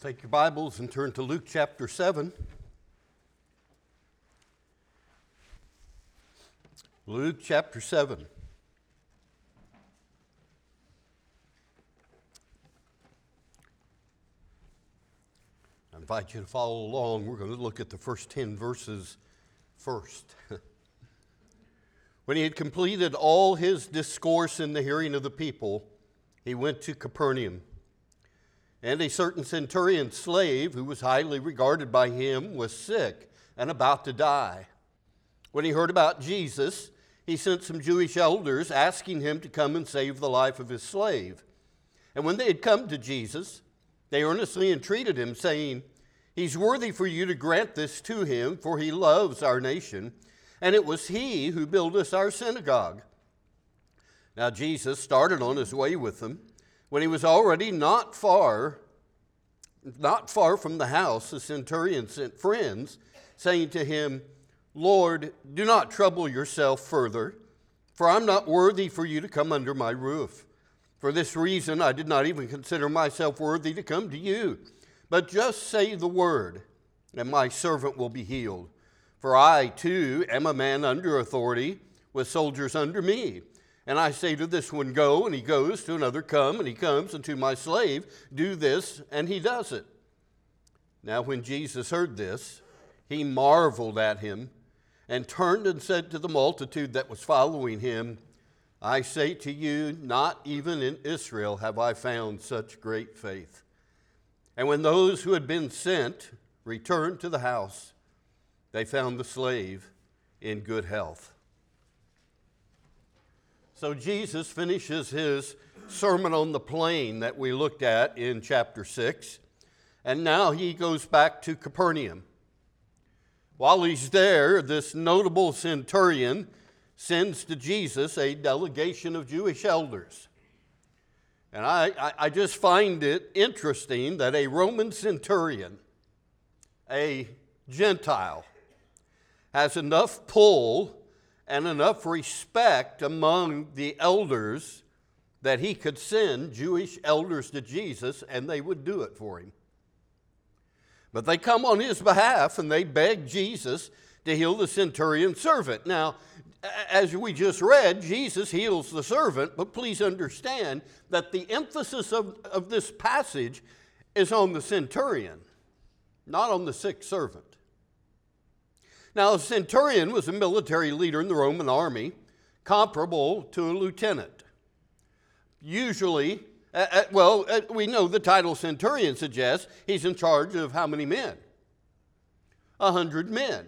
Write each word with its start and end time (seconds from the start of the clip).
take 0.00 0.22
your 0.22 0.30
Bibles 0.30 0.78
and 0.78 0.90
turn 0.90 1.12
to 1.12 1.20
Luke 1.20 1.42
chapter 1.46 1.86
7. 1.86 2.32
Luke 7.06 7.36
chapter 7.42 7.82
7. 7.82 8.24
I 15.92 15.96
invite 15.98 16.32
you 16.32 16.40
to 16.40 16.46
follow 16.46 16.78
along. 16.78 17.26
We're 17.26 17.36
going 17.36 17.54
to 17.54 17.60
look 17.60 17.78
at 17.78 17.90
the 17.90 17.98
first 17.98 18.30
10 18.30 18.56
verses 18.56 19.18
first. 19.76 20.34
when 22.24 22.38
he 22.38 22.42
had 22.42 22.56
completed 22.56 23.14
all 23.14 23.54
his 23.54 23.86
discourse 23.86 24.60
in 24.60 24.72
the 24.72 24.82
hearing 24.82 25.14
of 25.14 25.22
the 25.22 25.30
people, 25.30 25.84
he 26.42 26.54
went 26.54 26.80
to 26.82 26.94
Capernaum. 26.94 27.60
And 28.82 29.00
a 29.02 29.10
certain 29.10 29.44
centurion 29.44 30.10
slave, 30.10 30.74
who 30.74 30.84
was 30.84 31.02
highly 31.02 31.38
regarded 31.38 31.92
by 31.92 32.08
him, 32.08 32.54
was 32.54 32.76
sick 32.76 33.30
and 33.56 33.70
about 33.70 34.04
to 34.06 34.12
die. 34.12 34.66
When 35.52 35.64
he 35.64 35.72
heard 35.72 35.90
about 35.90 36.20
Jesus, 36.20 36.90
he 37.26 37.36
sent 37.36 37.62
some 37.62 37.80
Jewish 37.80 38.16
elders 38.16 38.70
asking 38.70 39.20
him 39.20 39.40
to 39.40 39.48
come 39.48 39.76
and 39.76 39.86
save 39.86 40.18
the 40.18 40.30
life 40.30 40.58
of 40.58 40.68
his 40.68 40.82
slave. 40.82 41.44
And 42.14 42.24
when 42.24 42.38
they 42.38 42.46
had 42.46 42.62
come 42.62 42.88
to 42.88 42.98
Jesus, 42.98 43.62
they 44.10 44.22
earnestly 44.22 44.72
entreated 44.72 45.18
him, 45.18 45.34
saying, 45.34 45.82
He's 46.34 46.56
worthy 46.56 46.90
for 46.90 47.06
you 47.06 47.26
to 47.26 47.34
grant 47.34 47.74
this 47.74 48.00
to 48.02 48.24
him, 48.24 48.56
for 48.56 48.78
he 48.78 48.90
loves 48.90 49.42
our 49.42 49.60
nation, 49.60 50.12
and 50.60 50.74
it 50.74 50.84
was 50.84 51.08
he 51.08 51.48
who 51.48 51.66
built 51.66 51.94
us 51.96 52.12
our 52.12 52.30
synagogue. 52.30 53.02
Now 54.36 54.50
Jesus 54.50 55.00
started 55.00 55.42
on 55.42 55.56
his 55.56 55.74
way 55.74 55.96
with 55.96 56.20
them. 56.20 56.40
When 56.90 57.02
he 57.02 57.08
was 57.08 57.24
already 57.24 57.70
not 57.70 58.14
far, 58.14 58.78
not 59.98 60.28
far 60.28 60.56
from 60.56 60.78
the 60.78 60.88
house, 60.88 61.30
the 61.30 61.40
centurion 61.40 62.08
sent 62.08 62.38
friends, 62.38 62.98
saying 63.36 63.70
to 63.70 63.84
him, 63.84 64.22
Lord, 64.74 65.32
do 65.54 65.64
not 65.64 65.90
trouble 65.90 66.28
yourself 66.28 66.80
further, 66.80 67.36
for 67.94 68.08
I'm 68.08 68.26
not 68.26 68.46
worthy 68.46 68.88
for 68.88 69.06
you 69.06 69.20
to 69.20 69.28
come 69.28 69.52
under 69.52 69.72
my 69.72 69.90
roof. 69.90 70.44
For 70.98 71.12
this 71.12 71.34
reason, 71.34 71.80
I 71.80 71.92
did 71.92 72.08
not 72.08 72.26
even 72.26 72.46
consider 72.46 72.88
myself 72.88 73.40
worthy 73.40 73.72
to 73.74 73.82
come 73.82 74.10
to 74.10 74.18
you. 74.18 74.58
But 75.08 75.28
just 75.28 75.64
say 75.64 75.94
the 75.94 76.06
word, 76.06 76.62
and 77.16 77.30
my 77.30 77.48
servant 77.48 77.96
will 77.96 78.10
be 78.10 78.22
healed. 78.22 78.68
For 79.18 79.36
I, 79.36 79.68
too, 79.68 80.24
am 80.28 80.46
a 80.46 80.54
man 80.54 80.84
under 80.84 81.18
authority, 81.18 81.80
with 82.12 82.28
soldiers 82.28 82.74
under 82.74 83.00
me. 83.00 83.42
And 83.90 83.98
I 83.98 84.12
say 84.12 84.36
to 84.36 84.46
this 84.46 84.72
one, 84.72 84.92
Go, 84.92 85.26
and 85.26 85.34
he 85.34 85.40
goes, 85.40 85.82
to 85.82 85.96
another, 85.96 86.22
Come, 86.22 86.60
and 86.60 86.68
he 86.68 86.74
comes, 86.74 87.12
and 87.12 87.24
to 87.24 87.34
my 87.34 87.54
slave, 87.54 88.06
Do 88.32 88.54
this, 88.54 89.02
and 89.10 89.28
he 89.28 89.40
does 89.40 89.72
it. 89.72 89.84
Now, 91.02 91.22
when 91.22 91.42
Jesus 91.42 91.90
heard 91.90 92.16
this, 92.16 92.62
he 93.08 93.24
marveled 93.24 93.98
at 93.98 94.20
him, 94.20 94.50
and 95.08 95.26
turned 95.26 95.66
and 95.66 95.82
said 95.82 96.08
to 96.12 96.20
the 96.20 96.28
multitude 96.28 96.92
that 96.92 97.10
was 97.10 97.24
following 97.24 97.80
him, 97.80 98.18
I 98.80 99.00
say 99.00 99.34
to 99.34 99.50
you, 99.50 99.98
not 100.00 100.38
even 100.44 100.82
in 100.82 101.00
Israel 101.02 101.56
have 101.56 101.76
I 101.76 101.94
found 101.94 102.42
such 102.42 102.80
great 102.80 103.18
faith. 103.18 103.64
And 104.56 104.68
when 104.68 104.82
those 104.82 105.24
who 105.24 105.32
had 105.32 105.48
been 105.48 105.68
sent 105.68 106.30
returned 106.64 107.18
to 107.20 107.28
the 107.28 107.40
house, 107.40 107.92
they 108.70 108.84
found 108.84 109.18
the 109.18 109.24
slave 109.24 109.90
in 110.40 110.60
good 110.60 110.84
health. 110.84 111.32
So 113.80 113.94
Jesus 113.94 114.50
finishes 114.50 115.08
his 115.08 115.56
Sermon 115.88 116.34
on 116.34 116.52
the 116.52 116.60
Plain 116.60 117.20
that 117.20 117.38
we 117.38 117.54
looked 117.54 117.80
at 117.80 118.18
in 118.18 118.42
chapter 118.42 118.84
6, 118.84 119.38
and 120.04 120.22
now 120.22 120.50
he 120.50 120.74
goes 120.74 121.06
back 121.06 121.40
to 121.40 121.56
Capernaum. 121.56 122.24
While 123.56 123.84
he's 123.84 124.10
there, 124.10 124.60
this 124.60 124.94
notable 124.94 125.54
centurion 125.54 126.48
sends 126.94 127.42
to 127.44 127.56
Jesus 127.56 128.18
a 128.18 128.34
delegation 128.34 129.16
of 129.16 129.26
Jewish 129.26 129.64
elders. 129.64 130.28
And 131.50 131.64
I, 131.64 131.92
I, 131.98 132.12
I, 132.18 132.28
just 132.28 132.58
find 132.58 133.02
it 133.02 133.30
interesting 133.34 134.18
that 134.18 134.34
a 134.34 134.46
Roman 134.46 134.92
centurion, 134.92 135.78
a 136.90 137.30
Gentile, 137.66 138.44
has 139.54 139.78
enough 139.78 140.26
pull 140.26 140.99
and 141.50 141.66
enough 141.66 142.06
respect 142.06 143.02
among 143.02 143.66
the 143.74 143.96
elders 143.98 144.84
that 145.42 145.58
he 145.58 145.74
could 145.74 145.98
send 145.98 146.52
Jewish 146.52 146.98
elders 147.02 147.50
to 147.50 147.60
Jesus 147.60 148.22
and 148.28 148.48
they 148.48 148.60
would 148.60 148.84
do 148.84 149.02
it 149.02 149.16
for 149.16 149.40
him. 149.40 149.52
But 151.12 151.26
they 151.26 151.36
come 151.36 151.64
on 151.64 151.80
his 151.80 152.00
behalf 152.00 152.58
and 152.58 152.70
they 152.70 152.84
beg 152.84 153.26
Jesus 153.26 153.90
to 154.24 154.36
heal 154.36 154.54
the 154.54 154.68
centurion's 154.68 155.40
servant. 155.40 155.86
Now, 155.86 156.16
as 156.88 157.16
we 157.16 157.32
just 157.32 157.60
read, 157.60 158.00
Jesus 158.00 158.52
heals 158.52 158.90
the 158.90 159.02
servant, 159.02 159.56
but 159.56 159.72
please 159.72 160.00
understand 160.00 160.82
that 161.08 161.32
the 161.32 161.50
emphasis 161.50 162.12
of, 162.12 162.38
of 162.44 162.70
this 162.70 162.92
passage 162.92 163.62
is 164.14 164.30
on 164.30 164.52
the 164.52 164.60
centurion, 164.60 165.40
not 166.26 166.50
on 166.50 166.64
the 166.64 166.72
sick 166.72 167.02
servant. 167.02 167.49
Now, 169.14 169.34
a 169.34 169.38
centurion 169.38 170.12
was 170.12 170.28
a 170.28 170.32
military 170.32 170.92
leader 170.92 171.20
in 171.20 171.28
the 171.28 171.34
Roman 171.34 171.68
army, 171.68 172.12
comparable 172.64 173.42
to 173.52 173.70
a 173.70 173.72
lieutenant. 173.72 174.44
Usually, 175.60 176.40
uh, 176.72 176.86
uh, 176.92 177.02
well, 177.10 177.44
uh, 177.48 177.62
we 177.70 177.86
know 177.86 178.06
the 178.06 178.20
title 178.20 178.54
centurion 178.54 179.16
suggests 179.16 179.66
he's 179.86 180.04
in 180.04 180.14
charge 180.14 180.54
of 180.54 180.72
how 180.72 180.86
many 180.86 181.04
men? 181.04 181.36
A 182.78 182.92
hundred 182.92 183.30
men. 183.30 183.66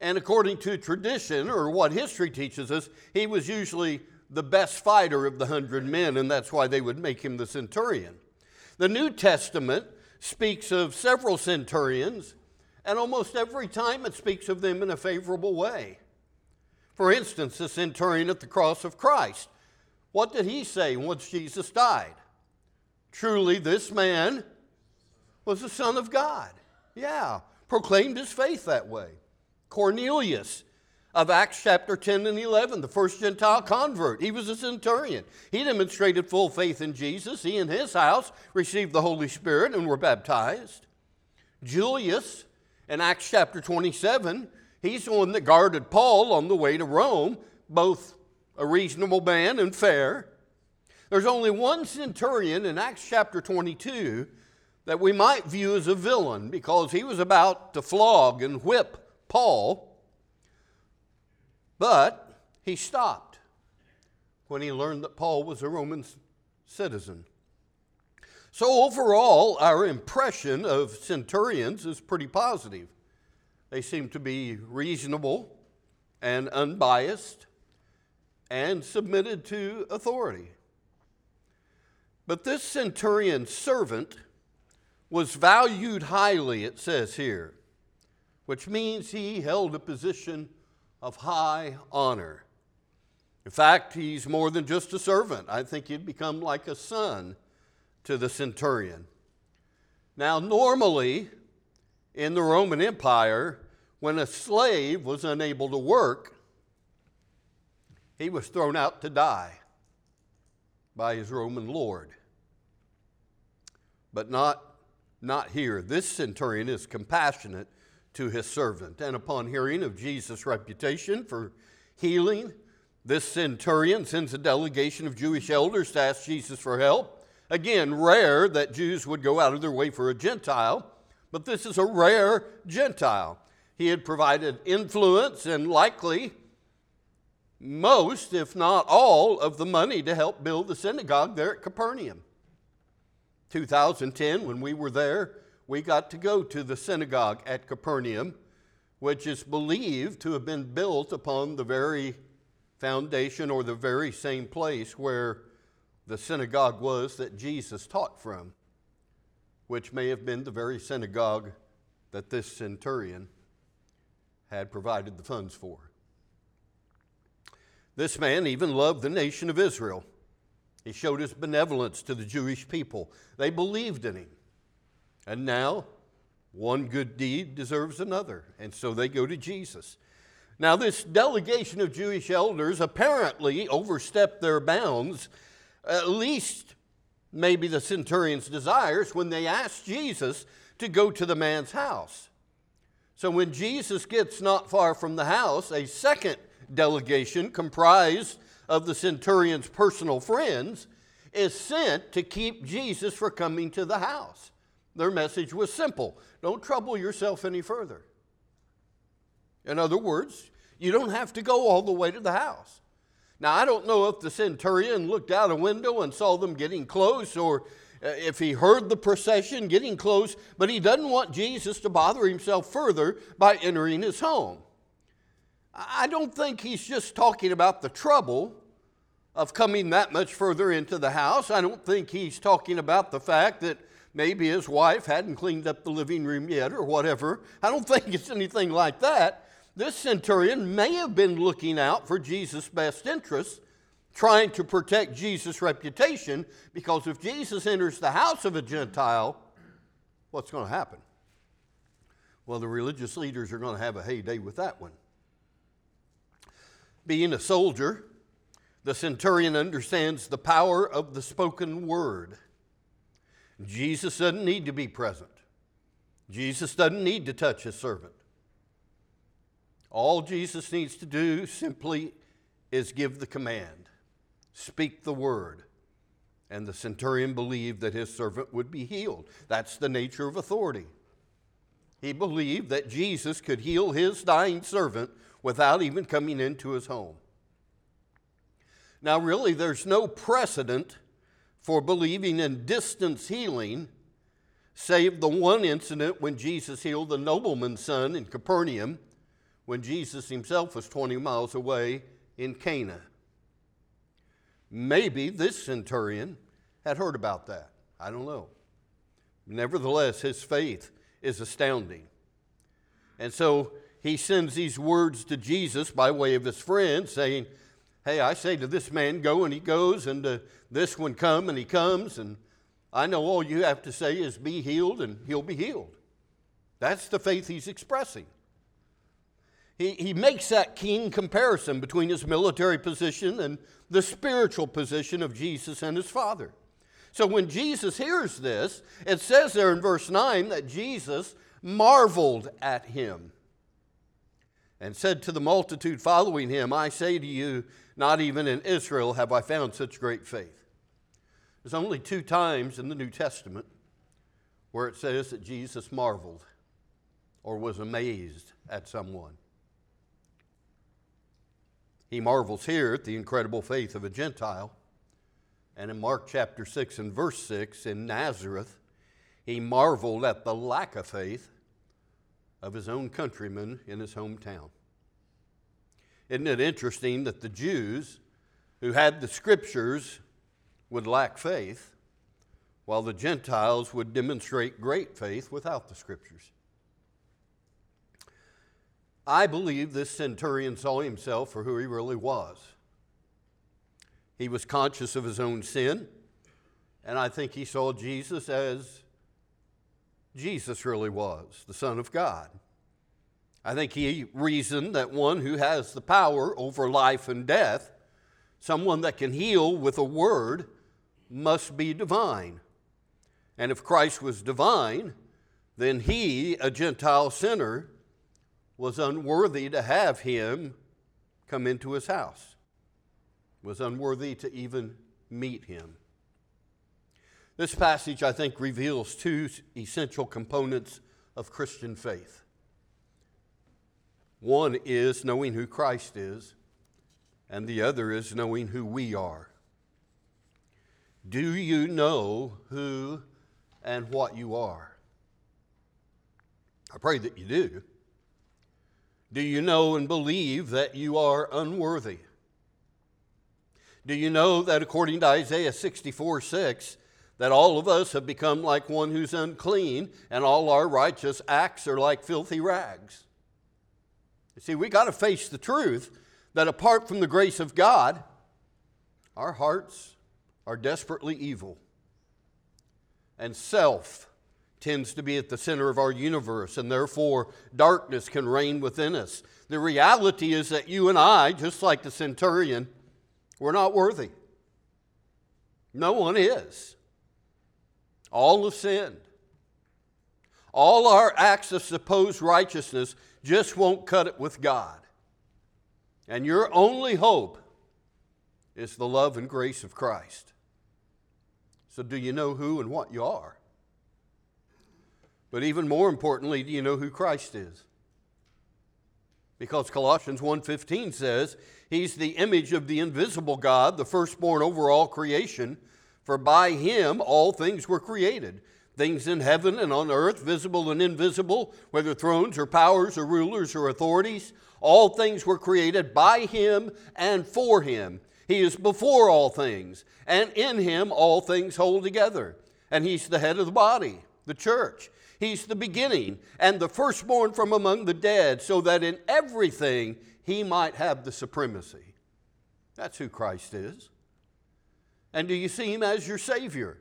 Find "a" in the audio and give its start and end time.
14.90-14.96, 34.48-34.56, 48.56-48.64, 55.88-55.94, 65.62-65.68, 89.74-89.78, 94.94-94.98, 96.68-96.74, 104.18-104.26, 124.34-124.38, 130.10-130.14, 131.78-131.84, 195.70-195.86, 215.50-215.56, 248.56-248.62, 253.96-254.02, 257.34-257.38, 364.04-364.10, 409.98-410.04, 416.54-416.70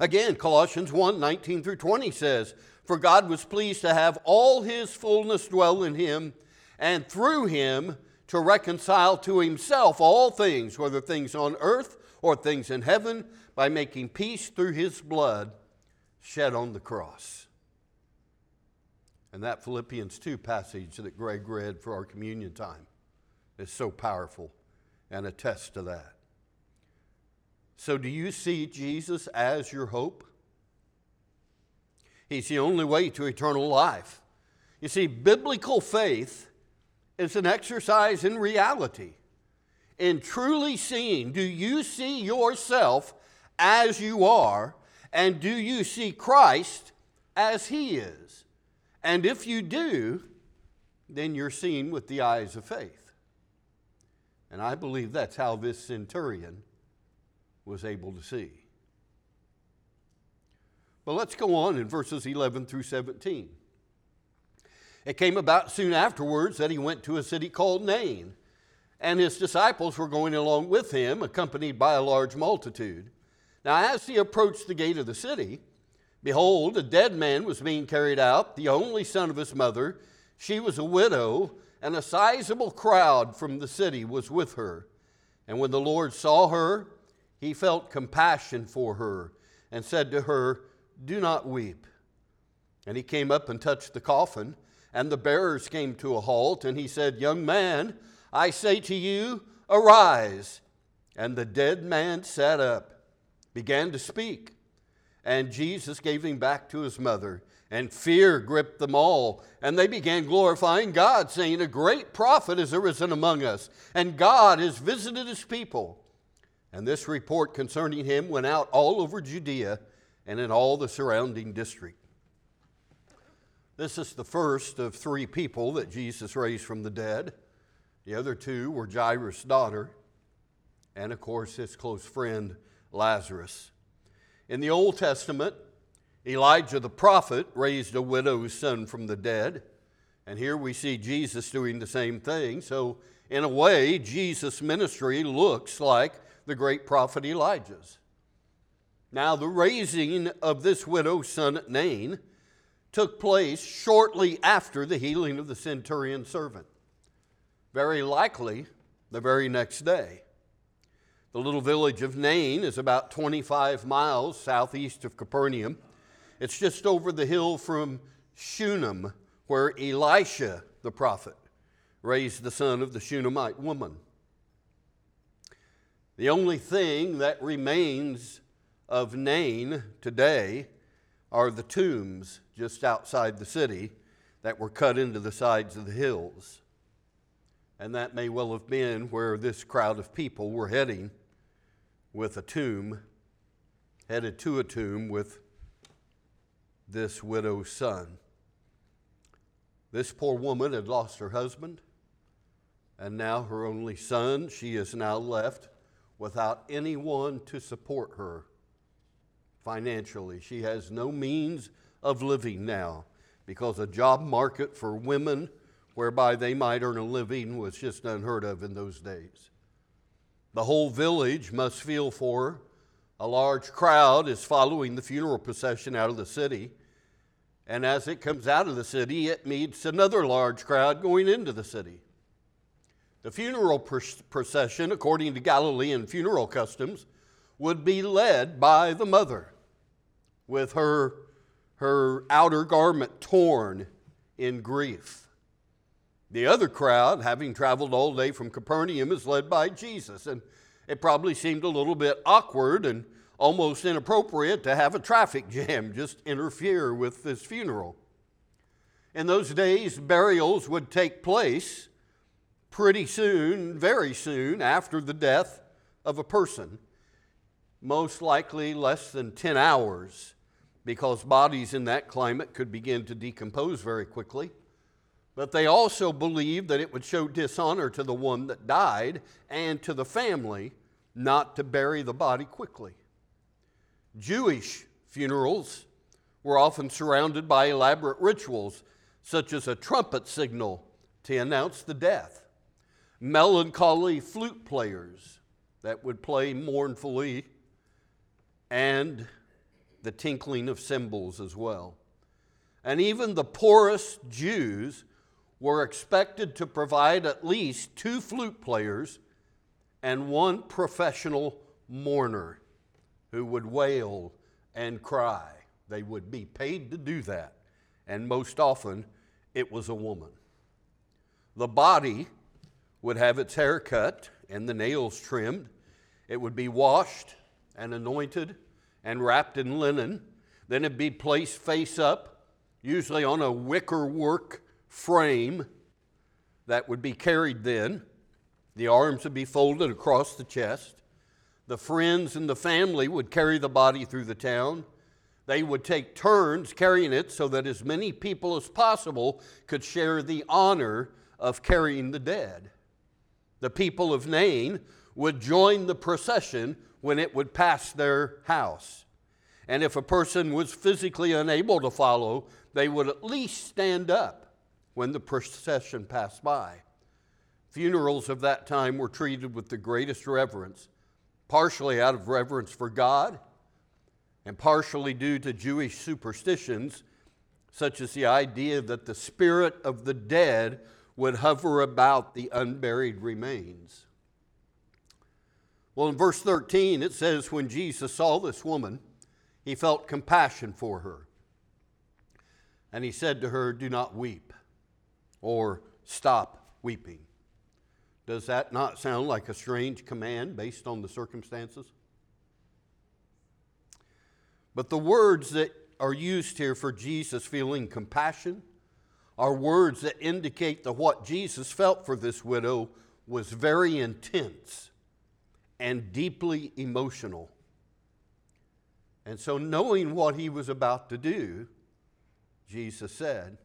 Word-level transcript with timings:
Again, 0.00 0.36
Colossians 0.36 0.92
1 0.92 1.20
19 1.20 1.62
through 1.62 1.76
20 1.76 2.10
says, 2.10 2.54
For 2.84 2.96
God 2.96 3.28
was 3.28 3.44
pleased 3.44 3.82
to 3.82 3.92
have 3.92 4.18
all 4.24 4.62
his 4.62 4.94
fullness 4.94 5.46
dwell 5.48 5.82
in 5.82 5.94
him, 5.94 6.32
and 6.78 7.06
through 7.06 7.46
him 7.46 7.98
to 8.28 8.40
reconcile 8.40 9.18
to 9.18 9.40
himself 9.40 10.00
all 10.00 10.30
things, 10.30 10.78
whether 10.78 11.00
things 11.00 11.34
on 11.34 11.56
earth 11.60 11.98
or 12.22 12.34
things 12.34 12.70
in 12.70 12.82
heaven, 12.82 13.26
by 13.54 13.68
making 13.68 14.08
peace 14.08 14.48
through 14.48 14.72
his 14.72 15.00
blood 15.00 15.52
shed 16.24 16.54
on 16.54 16.72
the 16.72 16.80
cross. 16.80 17.46
And 19.32 19.42
that 19.42 19.62
Philippians 19.62 20.18
2 20.18 20.38
passage 20.38 20.96
that 20.96 21.18
Greg 21.18 21.46
read 21.48 21.78
for 21.78 21.92
our 21.92 22.04
communion 22.04 22.52
time 22.52 22.86
is 23.58 23.70
so 23.70 23.90
powerful 23.90 24.50
and 25.10 25.26
attests 25.26 25.68
to 25.70 25.82
that. 25.82 26.14
So, 27.76 27.98
do 27.98 28.08
you 28.08 28.32
see 28.32 28.66
Jesus 28.66 29.26
as 29.28 29.70
your 29.70 29.86
hope? 29.86 30.24
He's 32.28 32.48
the 32.48 32.58
only 32.58 32.84
way 32.84 33.10
to 33.10 33.26
eternal 33.26 33.68
life. 33.68 34.22
You 34.80 34.88
see, 34.88 35.06
biblical 35.06 35.80
faith 35.80 36.48
is 37.18 37.36
an 37.36 37.44
exercise 37.44 38.24
in 38.24 38.38
reality, 38.38 39.12
in 39.98 40.20
truly 40.20 40.78
seeing 40.78 41.32
do 41.32 41.42
you 41.42 41.82
see 41.82 42.22
yourself 42.22 43.12
as 43.58 44.00
you 44.00 44.24
are 44.24 44.74
and 45.14 45.38
do 45.38 45.48
you 45.48 45.84
see 45.84 46.10
Christ 46.10 46.90
as 47.36 47.68
He 47.68 47.96
is? 47.96 48.44
And 49.02 49.24
if 49.24 49.46
you 49.46 49.62
do, 49.62 50.24
then 51.08 51.36
you're 51.36 51.50
seen 51.50 51.92
with 51.92 52.08
the 52.08 52.20
eyes 52.20 52.56
of 52.56 52.64
faith. 52.64 53.12
And 54.50 54.60
I 54.60 54.74
believe 54.74 55.12
that's 55.12 55.36
how 55.36 55.56
this 55.56 55.78
centurion 55.78 56.62
was 57.64 57.84
able 57.84 58.12
to 58.12 58.22
see. 58.22 58.50
But 61.04 61.14
let's 61.14 61.34
go 61.36 61.54
on 61.54 61.78
in 61.78 61.88
verses 61.88 62.26
11 62.26 62.66
through 62.66 62.82
17. 62.82 63.48
It 65.04 65.16
came 65.16 65.36
about 65.36 65.70
soon 65.70 65.92
afterwards 65.92 66.56
that 66.56 66.70
he 66.70 66.78
went 66.78 67.02
to 67.04 67.18
a 67.18 67.22
city 67.22 67.50
called 67.50 67.84
Nain, 67.84 68.34
and 68.98 69.20
his 69.20 69.38
disciples 69.38 69.98
were 69.98 70.08
going 70.08 70.34
along 70.34 70.70
with 70.70 70.90
him, 70.90 71.22
accompanied 71.22 71.78
by 71.78 71.92
a 71.92 72.02
large 72.02 72.34
multitude. 72.34 73.10
Now, 73.64 73.94
as 73.94 74.06
he 74.06 74.16
approached 74.16 74.66
the 74.66 74.74
gate 74.74 74.98
of 74.98 75.06
the 75.06 75.14
city, 75.14 75.60
behold, 76.22 76.76
a 76.76 76.82
dead 76.82 77.14
man 77.14 77.44
was 77.44 77.60
being 77.60 77.86
carried 77.86 78.18
out, 78.18 78.56
the 78.56 78.68
only 78.68 79.04
son 79.04 79.30
of 79.30 79.36
his 79.36 79.54
mother. 79.54 79.98
She 80.36 80.60
was 80.60 80.78
a 80.78 80.84
widow, 80.84 81.52
and 81.80 81.96
a 81.96 82.02
sizable 82.02 82.70
crowd 82.70 83.36
from 83.36 83.58
the 83.58 83.68
city 83.68 84.04
was 84.04 84.30
with 84.30 84.54
her. 84.54 84.86
And 85.48 85.58
when 85.58 85.70
the 85.70 85.80
Lord 85.80 86.12
saw 86.12 86.48
her, 86.48 86.88
he 87.38 87.54
felt 87.54 87.90
compassion 87.90 88.66
for 88.66 88.94
her 88.94 89.32
and 89.72 89.84
said 89.84 90.10
to 90.10 90.22
her, 90.22 90.62
Do 91.02 91.20
not 91.20 91.48
weep. 91.48 91.86
And 92.86 92.96
he 92.96 93.02
came 93.02 93.30
up 93.30 93.48
and 93.48 93.60
touched 93.60 93.94
the 93.94 94.00
coffin, 94.00 94.56
and 94.92 95.10
the 95.10 95.16
bearers 95.16 95.68
came 95.68 95.94
to 95.96 96.16
a 96.16 96.20
halt, 96.20 96.64
and 96.64 96.78
he 96.78 96.86
said, 96.86 97.16
Young 97.16 97.46
man, 97.46 97.96
I 98.32 98.50
say 98.50 98.80
to 98.80 98.94
you, 98.94 99.42
arise. 99.70 100.60
And 101.16 101.36
the 101.36 101.44
dead 101.44 101.82
man 101.82 102.24
sat 102.24 102.60
up 102.60 102.93
began 103.54 103.92
to 103.92 103.98
speak. 103.98 104.50
And 105.24 105.50
Jesus 105.50 106.00
gave 106.00 106.22
him 106.22 106.38
back 106.38 106.68
to 106.68 106.80
his 106.80 106.98
mother, 106.98 107.42
and 107.70 107.90
fear 107.90 108.40
gripped 108.40 108.78
them 108.78 108.94
all. 108.94 109.42
And 109.62 109.78
they 109.78 109.86
began 109.86 110.26
glorifying 110.26 110.92
God, 110.92 111.30
saying, 111.30 111.62
A 111.62 111.66
great 111.66 112.12
prophet 112.12 112.58
has 112.58 112.74
arisen 112.74 113.10
among 113.10 113.42
us, 113.42 113.70
and 113.94 114.18
God 114.18 114.58
has 114.58 114.76
visited 114.76 115.26
his 115.26 115.42
people. 115.42 116.04
And 116.74 116.86
this 116.86 117.08
report 117.08 117.54
concerning 117.54 118.04
him 118.04 118.28
went 118.28 118.46
out 118.46 118.68
all 118.70 119.00
over 119.00 119.20
Judea 119.20 119.78
and 120.26 120.40
in 120.40 120.50
all 120.50 120.76
the 120.76 120.88
surrounding 120.88 121.52
district. 121.52 122.04
This 123.76 123.96
is 123.96 124.12
the 124.12 124.24
first 124.24 124.78
of 124.78 124.94
three 124.94 125.26
people 125.26 125.72
that 125.74 125.90
Jesus 125.90 126.36
raised 126.36 126.64
from 126.64 126.82
the 126.82 126.90
dead. 126.90 127.32
The 128.04 128.14
other 128.14 128.34
two 128.34 128.70
were 128.70 128.86
Jairus' 128.86 129.42
daughter, 129.42 129.90
and 130.94 131.12
of 131.12 131.20
course, 131.20 131.56
his 131.56 131.74
close 131.74 132.04
friend 132.04 132.56
Lazarus. 132.94 133.70
In 134.48 134.60
the 134.60 134.70
Old 134.70 134.96
Testament, 134.96 135.54
Elijah 136.26 136.80
the 136.80 136.90
prophet 136.90 137.46
raised 137.54 137.94
a 137.94 138.02
widow's 138.02 138.54
son 138.54 138.86
from 138.86 139.06
the 139.06 139.16
dead. 139.16 139.62
And 140.26 140.38
here 140.38 140.56
we 140.56 140.72
see 140.72 140.96
Jesus 140.96 141.50
doing 141.50 141.78
the 141.78 141.86
same 141.86 142.20
thing. 142.20 142.60
So, 142.60 142.98
in 143.28 143.44
a 143.44 143.48
way, 143.48 143.98
Jesus' 143.98 144.62
ministry 144.62 145.22
looks 145.22 145.80
like 145.80 146.12
the 146.46 146.54
great 146.54 146.86
prophet 146.86 147.24
Elijah's. 147.24 147.98
Now, 149.12 149.36
the 149.36 149.48
raising 149.48 150.28
of 150.42 150.62
this 150.62 150.86
widow's 150.86 151.28
son 151.28 151.56
at 151.56 151.70
Nain 151.70 152.18
took 152.90 153.20
place 153.20 153.62
shortly 153.62 154.38
after 154.42 154.86
the 154.86 154.98
healing 154.98 155.38
of 155.38 155.46
the 155.46 155.54
centurion 155.54 156.24
servant, 156.24 156.66
very 157.72 158.02
likely 158.02 158.66
the 159.10 159.20
very 159.20 159.48
next 159.48 159.80
day. 159.80 160.23
The 161.34 161.40
little 161.40 161.60
village 161.60 162.00
of 162.00 162.16
Nain 162.16 162.62
is 162.62 162.78
about 162.78 163.10
25 163.10 163.84
miles 163.84 164.40
southeast 164.40 165.04
of 165.04 165.16
Capernaum. 165.16 165.78
It's 166.38 166.56
just 166.56 166.86
over 166.86 167.10
the 167.10 167.26
hill 167.26 167.58
from 167.58 167.98
Shunem, 168.36 169.12
where 169.48 169.76
Elisha 169.76 170.62
the 170.82 170.92
prophet 170.92 171.34
raised 172.02 172.44
the 172.44 172.52
son 172.52 172.82
of 172.82 172.92
the 172.92 173.00
Shunammite 173.00 173.58
woman. 173.58 173.96
The 176.16 176.30
only 176.30 176.56
thing 176.56 177.18
that 177.18 177.42
remains 177.42 178.40
of 178.88 179.16
Nain 179.16 179.82
today 180.00 180.68
are 181.32 181.50
the 181.50 181.64
tombs 181.64 182.42
just 182.56 182.84
outside 182.84 183.38
the 183.38 183.44
city 183.44 183.90
that 184.42 184.60
were 184.60 184.70
cut 184.70 184.98
into 184.98 185.18
the 185.18 185.32
sides 185.32 185.74
of 185.74 185.86
the 185.86 185.92
hills. 185.92 186.60
And 187.80 187.92
that 187.96 188.14
may 188.14 188.28
well 188.28 188.52
have 188.52 188.68
been 188.68 189.08
where 189.08 189.36
this 189.36 189.64
crowd 189.64 189.98
of 189.98 190.14
people 190.14 190.52
were 190.52 190.68
heading 190.68 191.10
with 192.14 192.36
a 192.36 192.42
tomb, 192.42 193.00
headed 194.08 194.38
to 194.38 194.60
a 194.60 194.64
tomb 194.64 195.08
with 195.08 195.40
this 196.88 197.22
widow's 197.22 197.70
son. 197.70 198.18
This 199.90 200.12
poor 200.12 200.36
woman 200.36 200.72
had 200.72 200.86
lost 200.86 201.18
her 201.18 201.30
husband, 201.30 201.80
and 202.98 203.18
now 203.18 203.42
her 203.42 203.66
only 203.66 203.96
son. 203.96 204.48
She 204.48 204.76
is 204.76 204.94
now 204.94 205.16
left 205.16 205.68
without 206.18 206.62
anyone 206.70 207.40
to 207.46 207.60
support 207.60 208.12
her 208.16 208.46
financially. 209.64 210.40
She 210.40 210.62
has 210.62 210.92
no 210.92 211.10
means 211.10 211.70
of 212.02 212.22
living 212.22 212.64
now 212.64 213.06
because 213.44 213.78
a 213.80 213.86
job 213.86 214.22
market 214.22 214.76
for 214.76 214.94
women 214.94 215.48
whereby 215.94 216.36
they 216.36 216.54
might 216.54 216.82
earn 216.82 216.96
a 216.96 217.04
living 217.04 217.58
was 217.58 217.76
just 217.76 218.04
unheard 218.04 218.44
of 218.44 218.62
in 218.62 218.74
those 218.74 219.00
days. 219.00 219.50
The 220.54 220.64
whole 220.64 220.88
village 220.88 221.52
must 221.52 221.82
feel 221.82 222.10
for 222.10 222.50
her. 222.50 222.58
A 223.20 223.26
large 223.26 223.72
crowd 223.72 224.28
is 224.28 224.44
following 224.44 224.94
the 224.94 225.02
funeral 225.02 225.38
procession 225.38 225.94
out 225.94 226.10
of 226.10 226.16
the 226.16 226.26
city. 226.26 226.70
And 227.66 227.84
as 227.84 228.08
it 228.08 228.20
comes 228.20 228.46
out 228.46 228.68
of 228.68 228.76
the 228.76 228.84
city, 228.84 229.28
it 229.28 229.46
meets 229.46 229.84
another 229.84 230.26
large 230.26 230.64
crowd 230.64 231.02
going 231.02 231.28
into 231.28 231.52
the 231.52 231.64
city. 231.64 232.00
The 233.22 233.30
funeral 233.30 233.78
procession, 233.78 234.92
according 234.92 235.34
to 235.34 235.40
Galilean 235.40 236.06
funeral 236.06 236.46
customs, 236.46 237.06
would 237.58 237.84
be 237.84 238.02
led 238.02 238.60
by 238.60 238.92
the 238.92 239.06
mother 239.06 239.54
with 240.46 240.72
her, 240.74 241.14
her 241.76 242.24
outer 242.28 242.64
garment 242.64 243.20
torn 243.20 243.86
in 244.36 244.60
grief. 244.60 245.23
The 246.34 246.48
other 246.48 246.66
crowd, 246.66 247.22
having 247.22 247.54
traveled 247.54 247.94
all 247.94 248.12
day 248.12 248.32
from 248.32 248.50
Capernaum, 248.50 249.12
is 249.12 249.24
led 249.24 249.48
by 249.48 249.68
Jesus. 249.68 250.26
And 250.26 250.42
it 250.88 251.00
probably 251.00 251.32
seemed 251.32 251.62
a 251.62 251.68
little 251.68 251.94
bit 251.94 252.20
awkward 252.26 252.84
and 252.84 253.04
almost 253.38 253.84
inappropriate 253.84 254.64
to 254.64 254.74
have 254.74 254.96
a 254.96 254.98
traffic 254.98 255.48
jam 255.50 255.92
just 255.94 256.20
interfere 256.26 256.92
with 256.92 257.22
this 257.22 257.42
funeral. 257.42 257.94
In 259.14 259.28
those 259.28 259.54
days, 259.54 259.96
burials 259.96 260.68
would 260.68 260.90
take 260.90 261.22
place 261.22 261.86
pretty 262.68 263.06
soon, 263.06 263.78
very 263.78 264.12
soon 264.12 264.60
after 264.60 265.00
the 265.00 265.14
death 265.14 265.60
of 266.04 266.18
a 266.18 266.24
person, 266.24 266.80
most 267.80 268.20
likely 268.20 268.74
less 268.74 269.12
than 269.12 269.30
10 269.30 269.56
hours 269.56 270.34
because 270.84 271.22
bodies 271.22 271.74
in 271.74 271.84
that 271.84 272.08
climate 272.08 272.54
could 272.54 272.72
begin 272.72 273.04
to 273.04 273.14
decompose 273.14 273.82
very 273.82 274.04
quickly. 274.04 274.50
But 275.34 275.50
they 275.52 275.66
also 275.66 276.12
believed 276.12 276.68
that 276.68 276.80
it 276.80 276.92
would 276.92 277.04
show 277.04 277.26
dishonor 277.26 277.90
to 277.90 278.02
the 278.02 278.14
one 278.14 278.46
that 278.46 278.66
died 278.66 279.20
and 279.50 279.82
to 279.82 279.92
the 279.92 280.04
family 280.04 280.72
not 281.14 281.56
to 281.56 281.64
bury 281.64 282.02
the 282.02 282.14
body 282.14 282.44
quickly. 282.44 282.92
Jewish 284.18 284.84
funerals 285.08 285.86
were 286.42 286.58
often 286.58 286.90
surrounded 286.90 287.48
by 287.48 287.66
elaborate 287.66 288.18
rituals, 288.20 288.84
such 289.22 289.52
as 289.52 289.66
a 289.66 289.74
trumpet 289.74 290.28
signal 290.28 290.86
to 291.24 291.36
announce 291.36 291.82
the 291.82 291.94
death, 291.94 292.44
melancholy 293.18 294.20
flute 294.20 294.64
players 294.64 295.40
that 295.82 296.04
would 296.04 296.22
play 296.22 296.52
mournfully, 296.52 297.46
and 298.70 299.26
the 300.02 300.12
tinkling 300.12 300.68
of 300.68 300.78
cymbals 300.78 301.40
as 301.40 301.56
well. 301.56 301.96
And 302.84 303.00
even 303.00 303.34
the 303.34 303.44
poorest 303.44 304.20
Jews 304.28 305.04
were 305.64 305.82
expected 305.82 306.54
to 306.54 306.66
provide 306.66 307.24
at 307.24 307.42
least 307.42 307.96
two 307.96 308.20
flute 308.20 308.60
players 308.60 309.18
and 310.02 310.28
one 310.28 310.62
professional 310.62 311.58
mourner 311.88 312.60
who 313.30 313.42
would 313.42 313.64
wail 313.64 314.30
and 314.74 315.02
cry. 315.02 315.48
They 315.88 316.02
would 316.02 316.30
be 316.30 316.44
paid 316.44 316.90
to 316.90 316.98
do 316.98 317.22
that, 317.22 317.54
and 318.06 318.28
most 318.28 318.60
often 318.60 319.06
it 319.54 319.72
was 319.72 319.88
a 319.88 319.94
woman. 319.94 320.28
The 321.56 321.66
body 321.66 322.26
would 323.00 323.16
have 323.16 323.38
its 323.38 323.54
hair 323.54 323.80
cut 323.80 324.28
and 324.50 324.68
the 324.68 324.74
nails 324.74 325.18
trimmed. 325.18 325.70
It 326.28 326.42
would 326.42 326.54
be 326.54 326.68
washed 326.68 327.36
and 327.74 327.94
anointed 327.94 328.56
and 329.02 329.24
wrapped 329.24 329.56
in 329.56 329.78
linen. 329.78 330.24
Then 330.68 330.84
it'd 330.84 330.98
be 330.98 331.10
placed 331.10 331.56
face 331.56 331.98
up, 331.98 332.48
usually 332.82 333.24
on 333.24 333.40
a 333.40 333.50
wicker 333.50 334.04
work 334.04 334.60
frame 334.94 335.66
that 336.68 336.88
would 336.88 337.02
be 337.02 337.12
carried 337.12 337.64
then. 337.64 338.02
The 338.76 338.86
arms 338.86 339.24
would 339.24 339.34
be 339.34 339.44
folded 339.44 339.90
across 339.90 340.36
the 340.36 340.44
chest. 340.44 340.94
The 341.66 341.76
friends 341.76 342.36
and 342.36 342.48
the 342.48 342.56
family 342.56 343.08
would 343.08 343.30
carry 343.30 343.58
the 343.58 343.68
body 343.68 344.04
through 344.04 344.24
the 344.24 344.36
town. 344.36 344.84
They 345.46 345.62
would 345.62 345.84
take 345.84 346.14
turns 346.14 346.72
carrying 346.72 347.12
it 347.12 347.32
so 347.32 347.48
that 347.48 347.66
as 347.66 347.84
many 347.84 348.12
people 348.12 348.56
as 348.56 348.68
possible 348.68 349.42
could 349.66 349.82
share 349.82 350.22
the 350.22 350.44
honor 350.48 351.10
of 351.38 351.62
carrying 351.62 352.12
the 352.12 352.20
dead. 352.20 352.70
The 353.60 353.70
people 353.70 354.14
of 354.14 354.26
Nain 354.26 354.80
would 355.16 355.40
join 355.40 355.86
the 355.86 355.94
procession 355.94 356.76
when 357.00 357.18
it 357.18 357.34
would 357.34 357.52
pass 357.52 357.92
their 357.92 358.36
house. 358.44 359.04
And 359.66 359.82
if 359.82 359.96
a 359.96 360.02
person 360.02 360.54
was 360.54 360.72
physically 360.72 361.32
unable 361.32 361.80
to 361.80 361.90
follow, 361.90 362.46
they 362.74 362.88
would 362.88 363.08
at 363.08 363.24
least 363.24 363.66
stand 363.66 364.10
up 364.10 364.43
when 364.94 365.12
the 365.12 365.20
procession 365.20 366.04
passed 366.04 366.42
by. 366.42 366.82
Funerals 367.70 368.28
of 368.28 368.40
that 368.40 368.66
time 368.66 368.96
were 368.98 369.08
treated 369.08 369.54
with 369.54 369.68
the 369.68 369.76
greatest 369.76 370.26
reverence, 370.26 370.88
partially 371.48 372.00
out 372.00 372.14
of 372.14 372.28
reverence 372.28 372.70
for 372.70 372.88
God 372.88 373.38
and 374.46 374.58
partially 374.58 375.14
due 375.14 375.38
to 375.38 375.52
Jewish 375.52 375.98
superstitions, 375.98 377.02
such 377.72 378.00
as 378.00 378.12
the 378.12 378.26
idea 378.26 378.80
that 378.82 379.06
the 379.06 379.14
spirit 379.14 379.74
of 379.82 380.04
the 380.04 380.14
dead 380.14 380.80
would 381.16 381.36
hover 381.36 381.80
about 381.80 382.34
the 382.34 382.50
unburied 382.52 383.20
remains. 383.20 384.06
Well, 385.94 386.08
in 386.08 386.16
verse 386.16 386.40
13, 386.40 387.02
it 387.02 387.12
says, 387.12 387.52
When 387.52 387.68
Jesus 387.68 388.12
saw 388.12 388.38
this 388.38 388.64
woman, 388.64 388.98
he 389.64 389.74
felt 389.74 390.08
compassion 390.08 390.72
for 390.72 391.00
her. 391.00 391.26
And 392.92 393.04
he 393.04 393.12
said 393.12 393.40
to 393.40 393.48
her, 393.50 393.72
Do 393.72 393.88
not 393.88 394.14
weep, 394.14 394.52
or 395.44 395.82
stop 396.04 396.78
weeping. 396.82 397.18
Does 398.26 398.46
that 398.46 398.72
not 398.72 398.98
sound 398.98 399.28
like 399.28 399.50
a 399.50 399.54
strange 399.54 400.06
command 400.06 400.56
based 400.56 400.86
on 400.86 401.02
the 401.02 401.08
circumstances? 401.08 401.84
But 404.74 404.88
the 404.88 404.98
words 404.98 405.50
that 405.50 405.70
are 406.00 406.14
used 406.14 406.56
here 406.56 406.74
for 406.74 406.90
Jesus 406.90 407.44
feeling 407.44 407.88
compassion 407.88 408.62
are 409.36 409.54
words 409.54 410.00
that 410.00 410.16
indicate 410.18 410.82
that 410.84 410.92
what 410.92 411.26
Jesus 411.26 411.70
felt 411.70 412.06
for 412.06 412.16
this 412.16 412.42
widow 412.42 412.88
was 413.26 413.50
very 413.50 413.98
intense 413.98 414.90
and 415.78 416.10
deeply 416.10 416.72
emotional. 416.76 417.50
And 419.26 419.38
so, 419.38 419.58
knowing 419.58 420.14
what 420.14 420.36
he 420.36 420.48
was 420.48 420.70
about 420.70 421.10
to 421.10 421.18
do, 421.18 421.66
Jesus 422.66 423.12
said, 423.12 423.58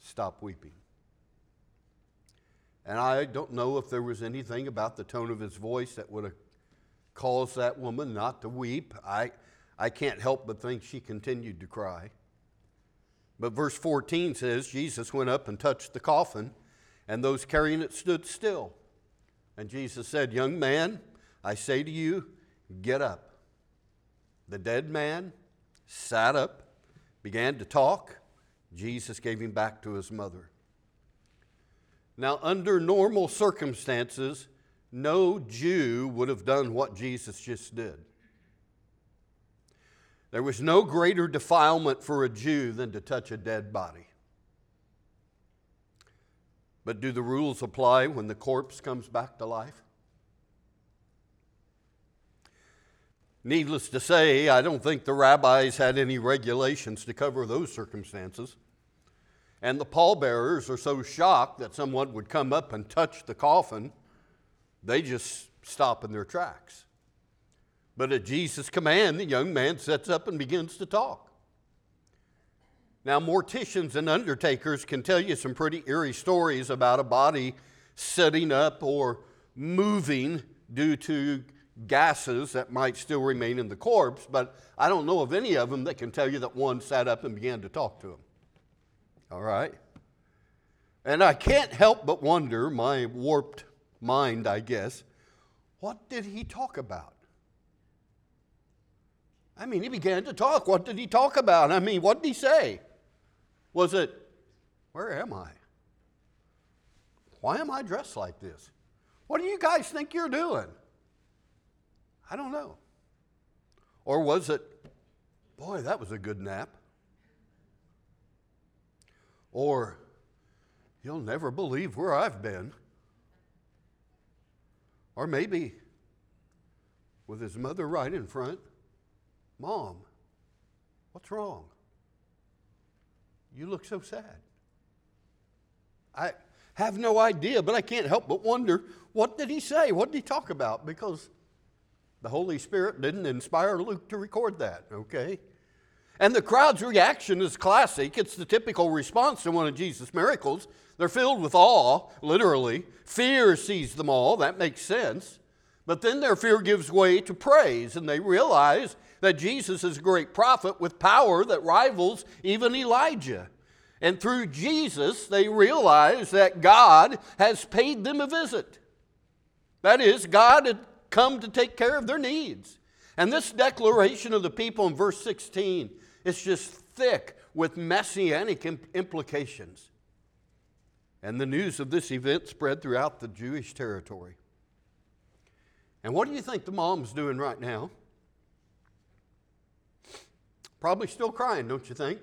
Stop 0.00 0.42
weeping. 0.42 0.72
And 2.86 2.98
I 2.98 3.24
don't 3.24 3.52
know 3.52 3.78
if 3.78 3.88
there 3.88 4.02
was 4.02 4.22
anything 4.22 4.68
about 4.68 4.96
the 4.96 5.04
tone 5.04 5.30
of 5.30 5.40
his 5.40 5.56
voice 5.56 5.94
that 5.94 6.10
would 6.10 6.24
have 6.24 6.34
caused 7.14 7.56
that 7.56 7.78
woman 7.78 8.12
not 8.12 8.42
to 8.42 8.48
weep. 8.48 8.94
I, 9.04 9.32
I 9.78 9.88
can't 9.88 10.20
help 10.20 10.46
but 10.46 10.60
think 10.60 10.82
she 10.82 11.00
continued 11.00 11.60
to 11.60 11.66
cry. 11.66 12.10
But 13.40 13.52
verse 13.52 13.76
14 13.76 14.34
says 14.34 14.68
Jesus 14.68 15.12
went 15.14 15.30
up 15.30 15.48
and 15.48 15.58
touched 15.58 15.92
the 15.92 16.00
coffin, 16.00 16.52
and 17.08 17.24
those 17.24 17.44
carrying 17.44 17.80
it 17.80 17.92
stood 17.92 18.26
still. 18.26 18.72
And 19.56 19.68
Jesus 19.68 20.06
said, 20.06 20.32
Young 20.32 20.58
man, 20.58 21.00
I 21.42 21.54
say 21.54 21.82
to 21.82 21.90
you, 21.90 22.26
get 22.82 23.00
up. 23.00 23.30
The 24.48 24.58
dead 24.58 24.90
man 24.90 25.32
sat 25.86 26.36
up, 26.36 26.62
began 27.22 27.58
to 27.58 27.64
talk. 27.64 28.18
Jesus 28.74 29.20
gave 29.20 29.40
him 29.40 29.52
back 29.52 29.82
to 29.82 29.92
his 29.92 30.10
mother. 30.10 30.50
Now, 32.16 32.38
under 32.42 32.78
normal 32.78 33.28
circumstances, 33.28 34.46
no 34.92 35.40
Jew 35.40 36.08
would 36.14 36.28
have 36.28 36.44
done 36.44 36.72
what 36.72 36.94
Jesus 36.94 37.40
just 37.40 37.74
did. 37.74 37.96
There 40.30 40.42
was 40.42 40.60
no 40.60 40.82
greater 40.82 41.28
defilement 41.28 42.02
for 42.02 42.24
a 42.24 42.28
Jew 42.28 42.72
than 42.72 42.92
to 42.92 43.00
touch 43.00 43.30
a 43.30 43.36
dead 43.36 43.72
body. 43.72 44.06
But 46.84 47.00
do 47.00 47.12
the 47.12 47.22
rules 47.22 47.62
apply 47.62 48.08
when 48.08 48.28
the 48.28 48.34
corpse 48.34 48.80
comes 48.80 49.08
back 49.08 49.38
to 49.38 49.46
life? 49.46 49.82
Needless 53.42 53.88
to 53.90 54.00
say, 54.00 54.48
I 54.48 54.62
don't 54.62 54.82
think 54.82 55.04
the 55.04 55.12
rabbis 55.12 55.76
had 55.76 55.98
any 55.98 56.18
regulations 56.18 57.04
to 57.04 57.14
cover 57.14 57.46
those 57.46 57.72
circumstances. 57.72 58.56
And 59.64 59.80
the 59.80 59.86
pallbearers 59.86 60.68
are 60.68 60.76
so 60.76 61.02
shocked 61.02 61.58
that 61.60 61.74
someone 61.74 62.12
would 62.12 62.28
come 62.28 62.52
up 62.52 62.74
and 62.74 62.86
touch 62.86 63.24
the 63.24 63.34
coffin, 63.34 63.92
they 64.82 65.00
just 65.00 65.48
stop 65.62 66.04
in 66.04 66.12
their 66.12 66.26
tracks. 66.26 66.84
But 67.96 68.12
at 68.12 68.26
Jesus' 68.26 68.68
command, 68.68 69.18
the 69.18 69.24
young 69.24 69.54
man 69.54 69.78
sets 69.78 70.10
up 70.10 70.28
and 70.28 70.38
begins 70.38 70.76
to 70.76 70.84
talk. 70.84 71.30
Now, 73.06 73.18
morticians 73.18 73.94
and 73.94 74.06
undertakers 74.06 74.84
can 74.84 75.02
tell 75.02 75.18
you 75.18 75.34
some 75.34 75.54
pretty 75.54 75.82
eerie 75.86 76.12
stories 76.12 76.68
about 76.68 77.00
a 77.00 77.04
body 77.04 77.54
setting 77.94 78.52
up 78.52 78.82
or 78.82 79.20
moving 79.56 80.42
due 80.74 80.96
to 80.96 81.42
gases 81.86 82.52
that 82.52 82.70
might 82.70 82.98
still 82.98 83.22
remain 83.22 83.58
in 83.58 83.70
the 83.70 83.76
corpse, 83.76 84.28
but 84.30 84.56
I 84.76 84.90
don't 84.90 85.06
know 85.06 85.20
of 85.20 85.32
any 85.32 85.56
of 85.56 85.70
them 85.70 85.84
that 85.84 85.96
can 85.96 86.10
tell 86.10 86.30
you 86.30 86.38
that 86.40 86.54
one 86.54 86.82
sat 86.82 87.08
up 87.08 87.24
and 87.24 87.34
began 87.34 87.62
to 87.62 87.70
talk 87.70 88.02
to 88.02 88.08
him. 88.08 88.18
All 89.34 89.42
right? 89.42 89.74
And 91.04 91.22
I 91.22 91.34
can't 91.34 91.72
help 91.72 92.06
but 92.06 92.22
wonder, 92.22 92.70
my 92.70 93.06
warped 93.06 93.64
mind, 94.00 94.46
I 94.46 94.60
guess, 94.60 95.02
what 95.80 96.08
did 96.08 96.24
he 96.24 96.44
talk 96.44 96.78
about? 96.78 97.14
I 99.58 99.66
mean, 99.66 99.82
he 99.82 99.88
began 99.88 100.22
to 100.26 100.32
talk. 100.32 100.68
What 100.68 100.84
did 100.84 100.98
he 100.98 101.08
talk 101.08 101.36
about? 101.36 101.72
I 101.72 101.80
mean, 101.80 102.00
what 102.00 102.22
did 102.22 102.28
he 102.28 102.32
say? 102.32 102.80
Was 103.72 103.92
it, 103.92 104.14
where 104.92 105.18
am 105.18 105.32
I? 105.32 105.48
Why 107.40 107.56
am 107.56 107.72
I 107.72 107.82
dressed 107.82 108.16
like 108.16 108.38
this? 108.38 108.70
What 109.26 109.40
do 109.40 109.48
you 109.48 109.58
guys 109.58 109.88
think 109.88 110.14
you're 110.14 110.28
doing? 110.28 110.68
I 112.30 112.36
don't 112.36 112.52
know. 112.52 112.76
Or 114.04 114.20
was 114.20 114.48
it, 114.48 114.62
boy, 115.58 115.82
that 115.82 115.98
was 115.98 116.12
a 116.12 116.18
good 116.18 116.40
nap? 116.40 116.68
Or, 119.54 119.96
you'll 121.02 121.20
never 121.20 121.50
believe 121.50 121.96
where 121.96 122.12
I've 122.12 122.42
been. 122.42 122.72
Or 125.16 125.28
maybe, 125.28 125.74
with 127.28 127.40
his 127.40 127.56
mother 127.56 127.86
right 127.88 128.12
in 128.12 128.26
front, 128.26 128.58
Mom, 129.60 129.98
what's 131.12 131.30
wrong? 131.30 131.64
You 133.56 133.66
look 133.66 133.84
so 133.84 134.00
sad. 134.00 134.36
I 136.16 136.32
have 136.74 136.98
no 136.98 137.18
idea, 137.18 137.62
but 137.62 137.76
I 137.76 137.80
can't 137.80 138.06
help 138.06 138.26
but 138.26 138.42
wonder 138.42 138.82
what 139.12 139.38
did 139.38 139.48
he 139.50 139.60
say? 139.60 139.92
What 139.92 140.10
did 140.10 140.18
he 140.18 140.22
talk 140.22 140.50
about? 140.50 140.84
Because 140.84 141.30
the 142.22 142.28
Holy 142.28 142.58
Spirit 142.58 143.00
didn't 143.00 143.26
inspire 143.26 143.78
Luke 143.78 144.08
to 144.08 144.16
record 144.16 144.58
that, 144.58 144.86
okay? 144.92 145.38
And 146.20 146.34
the 146.34 146.42
crowd's 146.42 146.82
reaction 146.82 147.40
is 147.40 147.56
classic. 147.56 148.16
It's 148.16 148.36
the 148.36 148.44
typical 148.44 148.90
response 148.90 149.42
to 149.42 149.50
one 149.50 149.66
of 149.66 149.74
Jesus' 149.74 150.14
miracles. 150.14 150.68
They're 150.96 151.08
filled 151.08 151.42
with 151.42 151.54
awe, 151.54 152.08
literally. 152.22 152.84
Fear 153.04 153.56
sees 153.56 153.94
them 153.94 154.08
all. 154.08 154.36
That 154.36 154.58
makes 154.58 154.80
sense. 154.80 155.38
But 155.86 156.00
then 156.00 156.20
their 156.20 156.36
fear 156.36 156.60
gives 156.60 156.90
way 156.90 157.20
to 157.20 157.34
praise, 157.34 157.96
and 157.96 158.08
they 158.08 158.20
realize 158.20 158.96
that 159.20 159.34
Jesus 159.34 159.84
is 159.84 159.98
a 159.98 160.02
great 160.02 160.32
prophet 160.32 160.80
with 160.80 160.98
power 160.98 161.44
that 161.44 161.62
rivals 161.62 162.24
even 162.42 162.74
Elijah. 162.74 163.48
And 164.00 164.20
through 164.20 164.46
Jesus, 164.46 165.26
they 165.26 165.48
realize 165.48 166.30
that 166.30 166.60
God 166.60 167.18
has 167.38 167.64
paid 167.64 168.04
them 168.04 168.20
a 168.20 168.26
visit. 168.26 168.78
That 169.82 170.00
is, 170.00 170.26
God 170.26 170.66
had 170.66 170.78
come 171.10 171.40
to 171.40 171.48
take 171.48 171.76
care 171.76 171.96
of 171.96 172.06
their 172.06 172.18
needs. 172.18 172.78
And 173.16 173.32
this 173.32 173.52
declaration 173.52 174.32
of 174.32 174.42
the 174.42 174.50
people 174.50 174.86
in 174.86 174.94
verse 174.94 175.20
16 175.22 175.90
is 176.24 176.42
just 176.42 176.70
thick 176.70 177.36
with 177.54 177.76
messianic 177.76 178.64
implications. 178.94 179.90
And 181.22 181.40
the 181.40 181.46
news 181.46 181.80
of 181.80 181.90
this 181.90 182.10
event 182.10 182.48
spread 182.48 182.82
throughout 182.82 183.20
the 183.20 183.28
Jewish 183.28 183.74
territory. 183.74 184.34
And 186.02 186.12
what 186.12 186.28
do 186.28 186.34
you 186.34 186.42
think 186.42 186.64
the 186.64 186.72
mom's 186.72 187.12
doing 187.12 187.38
right 187.38 187.58
now? 187.58 187.90
Probably 190.80 191.06
still 191.06 191.32
crying, 191.32 191.66
don't 191.66 191.88
you 191.88 191.94
think? 191.94 192.20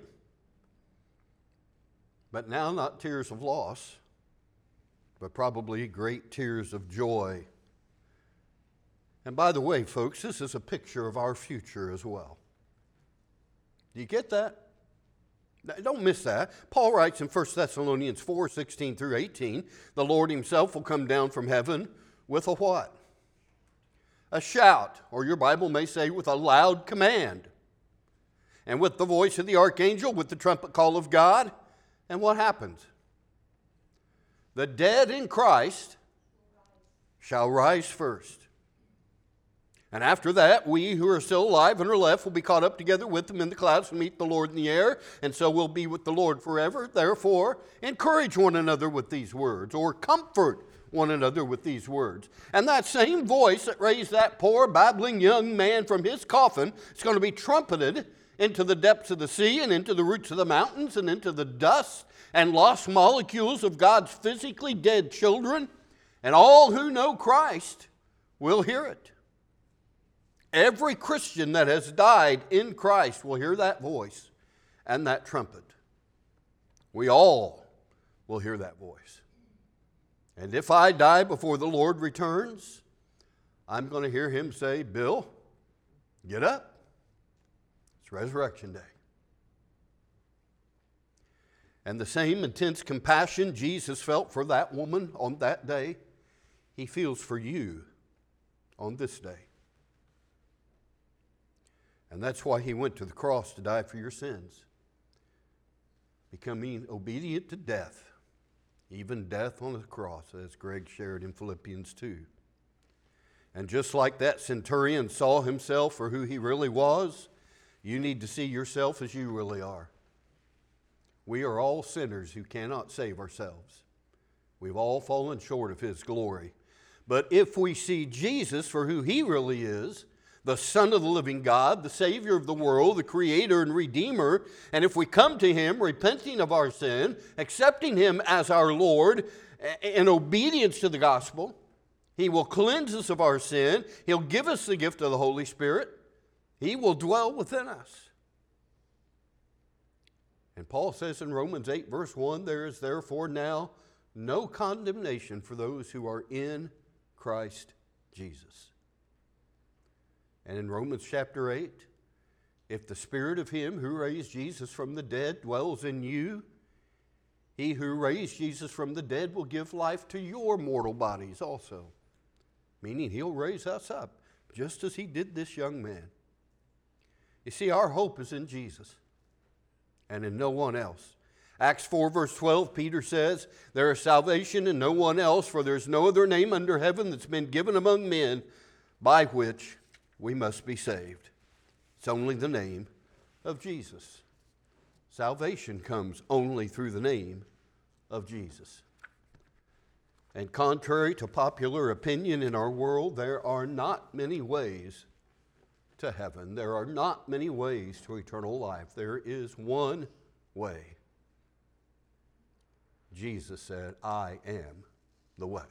But 2.32 2.48
now, 2.48 2.72
not 2.72 3.00
tears 3.00 3.32
of 3.32 3.42
loss, 3.42 3.98
but 5.20 5.34
probably 5.34 5.88
great 5.88 6.32
tears 6.32 6.74
of 6.74 6.90
joy. 6.90 7.46
And 9.26 9.36
by 9.36 9.52
the 9.52 9.62
way, 9.62 9.84
folks, 9.84 10.22
this 10.22 10.42
is 10.42 10.56
a 10.56 10.60
picture 10.60 11.08
of 11.08 11.18
our 11.18 11.36
future 11.36 11.92
as 11.92 12.06
well. 12.06 12.38
Do 13.94 14.00
you 14.00 14.06
get 14.06 14.30
that? 14.30 14.58
Don't 15.84 16.02
miss 16.02 16.24
that. 16.24 16.52
Paul 16.72 16.94
writes 16.94 17.22
in 17.22 17.28
1 17.28 17.46
Thessalonians 17.56 18.20
4 18.20 18.50
16 18.50 18.96
through 18.96 19.16
18, 19.16 19.64
the 19.96 20.06
Lord 20.06 20.32
himself 20.32 20.74
will 20.74 20.82
come 20.82 21.06
down 21.06 21.30
from 21.30 21.48
heaven 21.48 21.88
with 22.28 22.48
a 22.48 22.54
what? 22.54 22.96
A 24.32 24.42
shout, 24.42 24.96
or 25.12 25.26
your 25.26 25.36
Bible 25.36 25.70
may 25.70 25.86
say 25.86 26.10
with 26.10 26.28
a 26.28 26.36
loud 26.36 26.88
command 26.88 27.48
and 28.66 28.80
with 28.80 28.98
the 28.98 29.06
voice 29.06 29.38
of 29.38 29.46
the 29.46 29.58
archangel, 29.58 30.14
with 30.14 30.30
the 30.30 30.36
trumpet 30.36 30.74
call 30.74 30.98
of 30.98 31.10
God. 31.10 31.52
And 32.10 32.22
what 32.22 32.38
happens? 32.38 32.86
The 34.56 34.68
dead 34.68 35.12
in 35.12 35.28
Christ 35.28 35.98
shall 37.20 37.50
rise 37.50 37.88
first. 37.88 38.41
And 39.94 40.04
after 40.04 40.32
that, 40.34 40.66
we 40.66 40.96
who 40.96 41.08
are 41.10 41.20
still 41.20 41.44
alive 41.44 41.82
and 41.82 41.90
are 41.90 41.98
left 41.98 42.24
will 42.24 42.32
be 42.32 42.42
caught 42.42 42.64
up 42.64 42.78
together 42.78 43.06
with 43.06 43.28
them 43.28 43.42
in 43.42 43.50
the 43.50 43.56
clouds 43.56 43.90
to 43.90 43.96
meet 43.96 44.18
the 44.18 44.26
Lord 44.26 44.52
in 44.52 44.56
the 44.56 44.70
air, 44.70 45.00
and 45.22 45.36
so 45.36 45.50
we'll 45.50 45.68
be 45.68 45.86
with 45.86 46.06
the 46.06 46.14
Lord 46.14 46.42
forever. 46.42 46.90
Therefore, 46.92 47.58
encourage 47.82 48.38
one 48.38 48.56
another 48.56 48.88
with 48.88 49.10
these 49.10 49.34
words, 49.34 49.76
or 49.76 49.94
comfort 49.94 50.66
one 50.92 51.12
another 51.12 51.44
with 51.44 51.64
these 51.64 51.90
words. 51.90 52.30
And 52.54 52.68
that 52.68 52.86
same 52.86 53.26
voice 53.26 53.66
that 53.66 53.82
raised 53.82 54.12
that 54.12 54.40
poor, 54.40 54.68
babbling 54.68 55.20
young 55.20 55.58
man 55.58 55.86
from 55.86 56.04
his 56.04 56.24
coffin 56.24 56.74
is 56.96 57.04
going 57.04 57.16
to 57.16 57.22
be 57.22 57.32
trumpeted 57.32 58.08
into 58.38 58.64
the 58.64 58.76
depths 58.76 59.12
of 59.12 59.20
the 59.20 59.28
sea 59.28 59.60
and 59.62 59.72
into 59.72 59.94
the 59.94 60.04
roots 60.04 60.32
of 60.32 60.38
the 60.38 60.46
mountains 60.46 60.98
and 60.98 61.10
into 61.10 61.32
the 61.32 61.46
dust 61.46 62.06
and 62.34 62.54
lost 62.54 62.88
molecules 62.88 63.64
of 63.64 63.78
God's 63.78 64.12
physically 64.12 64.74
dead 64.74 65.12
children. 65.12 65.68
And 66.24 66.36
all 66.36 66.72
who 66.72 66.92
know 66.92 67.16
Christ 67.16 67.88
will 68.40 68.62
hear 68.62 68.86
it. 68.86 69.12
Every 70.54 70.96
Christian 70.96 71.54
that 71.54 71.68
has 71.68 71.92
died 71.92 72.42
in 72.50 72.74
Christ 72.74 73.24
will 73.24 73.36
hear 73.36 73.56
that 73.56 73.82
voice 73.82 74.30
and 74.86 75.08
that 75.08 75.26
trumpet. 75.26 75.64
We 76.94 77.10
all 77.10 77.66
will 78.28 78.40
hear 78.40 78.58
that 78.58 78.78
voice. 78.78 79.22
And 80.36 80.54
if 80.54 80.72
I 80.72 80.92
die 80.92 81.24
before 81.24 81.58
the 81.58 81.68
Lord 81.68 82.00
returns, 82.02 82.82
I'm 83.68 83.88
going 83.88 84.04
to 84.04 84.10
hear 84.10 84.30
him 84.30 84.52
say, 84.52 84.84
Bill, 84.84 85.28
get 86.28 86.44
up. 86.44 86.78
It's 88.02 88.12
resurrection 88.12 88.74
Day. 88.74 88.80
And 91.86 92.00
the 92.00 92.06
same 92.06 92.44
intense 92.44 92.84
compassion 92.84 93.56
Jesus 93.56 94.02
felt 94.02 94.32
for 94.32 94.46
that 94.46 94.74
woman 94.74 95.12
on 95.16 95.40
that 95.40 95.66
day, 95.66 95.98
he 96.76 96.86
feels 96.86 97.20
for 97.20 97.38
you 97.38 97.84
on 98.78 98.98
this 98.98 99.20
day. 99.20 99.48
And 102.12 102.22
that's 102.22 102.44
why 102.44 102.62
he 102.62 102.74
went 102.74 102.96
to 102.98 103.06
the 103.06 103.14
cross 103.14 103.54
to 103.54 103.62
die 103.62 103.84
for 103.84 103.98
your 103.98 104.12
sins, 104.12 104.66
becoming 106.30 106.86
obedient 106.90 107.50
to 107.50 107.56
death, 107.56 108.04
even 108.90 109.30
death 109.30 109.62
on 109.62 109.74
the 109.74 109.80
cross, 109.80 110.26
as 110.36 110.56
Greg 110.56 110.90
shared 110.90 111.24
in 111.24 111.32
Philippians 111.32 111.94
2. 111.94 112.18
And 113.56 113.70
just 113.70 113.94
like 113.94 114.18
that 114.18 114.42
centurion 114.42 115.10
saw 115.10 115.42
himself 115.42 115.96
for 115.96 116.10
who 116.10 116.24
he 116.24 116.38
really 116.38 116.70
was, 116.70 117.30
you 117.82 118.00
need 118.00 118.22
to 118.22 118.28
see 118.28 118.46
yourself 118.46 119.02
as 119.02 119.16
you 119.16 119.32
really 119.32 119.62
are. 119.62 119.90
We 121.26 121.44
are 121.44 121.60
all 121.60 121.84
sinners 121.84 122.34
who 122.34 122.44
cannot 122.44 122.92
save 122.92 123.20
ourselves. 123.20 123.84
We've 124.60 124.76
all 124.76 125.02
fallen 125.02 125.40
short 125.40 125.72
of 125.72 125.80
His 125.80 126.04
glory. 126.04 126.54
But 127.08 127.28
if 127.32 127.58
we 127.58 127.74
see 127.74 128.06
Jesus 128.06 128.68
for 128.68 128.88
who 128.88 129.02
He 129.02 129.24
really 129.24 129.64
is, 129.64 130.06
the 130.44 130.58
Son 130.58 130.92
of 130.94 131.02
the 131.02 131.08
living 131.08 131.44
God, 131.44 131.84
the 131.84 131.90
Savior 131.90 132.36
of 132.36 132.48
the 132.48 132.54
world, 132.54 132.98
the 132.98 133.04
Creator 133.04 133.62
and 133.62 133.76
Redeemer, 133.76 134.46
and 134.74 134.84
if 134.84 134.96
we 134.96 135.06
come 135.06 135.38
to 135.38 135.54
Him 135.54 135.82
repenting 135.82 136.42
of 136.42 136.52
our 136.52 136.72
sin, 136.72 137.16
accepting 137.38 137.96
Him 137.96 138.22
as 138.26 138.50
our 138.50 138.74
Lord, 138.74 139.26
in 139.82 140.08
obedience 140.08 140.80
to 140.80 140.90
the 140.90 140.98
gospel, 140.98 141.56
He 142.18 142.30
will 142.30 142.46
cleanse 142.46 142.96
us 142.96 143.10
of 143.10 143.22
our 143.22 143.38
sin. 143.38 143.86
He'll 144.06 144.20
give 144.20 144.48
us 144.48 144.66
the 144.66 144.78
gift 144.78 145.02
of 145.02 145.12
the 145.12 145.18
Holy 145.18 145.46
Spirit. 145.46 145.90
He 146.60 146.76
will 146.76 146.96
dwell 146.96 147.32
within 147.32 147.68
us. 147.68 148.10
And 150.56 150.68
Paul 150.68 150.92
says 150.94 151.22
in 151.22 151.34
Romans 151.34 151.70
8, 151.70 151.90
verse 151.90 152.16
1 152.16 152.46
there 152.46 152.66
is 152.66 152.80
therefore 152.80 153.28
now 153.28 153.72
no 154.14 154.48
condemnation 154.48 155.42
for 155.42 155.56
those 155.56 155.92
who 155.92 156.08
are 156.08 156.26
in 156.30 156.70
Christ 157.16 157.74
Jesus. 158.14 158.71
And 160.46 160.58
in 160.58 160.72
Romans 160.72 161.06
chapter 161.10 161.52
8, 161.52 161.72
if 162.70 162.88
the 162.88 162.96
spirit 162.96 163.38
of 163.38 163.50
him 163.50 163.80
who 163.80 163.90
raised 163.90 164.32
Jesus 164.32 164.70
from 164.72 164.96
the 164.96 165.04
dead 165.04 165.42
dwells 165.42 165.84
in 165.84 166.04
you, 166.04 166.44
he 167.56 167.74
who 167.74 167.94
raised 167.94 168.38
Jesus 168.38 168.72
from 168.72 168.94
the 168.94 169.02
dead 169.02 169.36
will 169.36 169.46
give 169.46 169.74
life 169.74 170.08
to 170.10 170.20
your 170.20 170.58
mortal 170.58 170.94
bodies 170.94 171.42
also. 171.42 171.86
Meaning 172.82 173.12
he'll 173.12 173.34
raise 173.34 173.68
us 173.68 173.92
up, 173.92 174.20
just 174.54 174.84
as 174.84 174.96
he 174.96 175.04
did 175.04 175.36
this 175.36 175.58
young 175.58 175.84
man. 175.84 176.10
You 177.46 177.52
see, 177.52 177.70
our 177.70 177.90
hope 177.90 178.20
is 178.20 178.34
in 178.34 178.48
Jesus 178.48 178.96
and 180.10 180.26
in 180.26 180.38
no 180.38 180.50
one 180.50 180.76
else. 180.76 181.16
Acts 181.60 181.86
4, 181.86 182.10
verse 182.10 182.36
12, 182.36 182.74
Peter 182.74 183.02
says, 183.02 183.48
There 183.74 183.92
is 183.92 184.02
salvation 184.02 184.66
in 184.66 184.80
no 184.80 184.92
one 184.92 185.20
else, 185.20 185.48
for 185.48 185.62
there's 185.62 185.88
no 185.88 186.08
other 186.08 186.26
name 186.26 186.54
under 186.54 186.80
heaven 186.80 187.12
that's 187.12 187.28
been 187.28 187.48
given 187.48 187.76
among 187.76 188.10
men 188.10 188.42
by 189.00 189.26
which 189.26 189.78
we 190.22 190.34
must 190.34 190.66
be 190.66 190.76
saved. 190.76 191.30
It's 191.98 192.08
only 192.08 192.36
the 192.36 192.48
name 192.48 192.88
of 193.44 193.60
Jesus. 193.60 194.22
Salvation 195.10 195.80
comes 195.80 196.22
only 196.30 196.68
through 196.68 196.92
the 196.92 197.02
name 197.02 197.44
of 198.10 198.28
Jesus. 198.28 198.84
And 200.34 200.52
contrary 200.52 201.14
to 201.16 201.28
popular 201.28 201.90
opinion 201.90 202.42
in 202.42 202.56
our 202.56 202.70
world, 202.70 203.18
there 203.18 203.46
are 203.46 203.68
not 203.68 204.14
many 204.14 204.40
ways 204.40 205.06
to 205.98 206.12
heaven. 206.12 206.56
There 206.56 206.76
are 206.76 206.86
not 206.86 207.28
many 207.28 207.50
ways 207.50 208.00
to 208.06 208.16
eternal 208.16 208.58
life. 208.58 208.96
There 208.96 209.18
is 209.18 209.58
one 209.58 210.08
way. 210.54 210.96
Jesus 213.14 213.62
said, 213.62 213.96
I 214.02 214.40
am 214.48 214.86
the 215.38 215.48
way, 215.48 215.64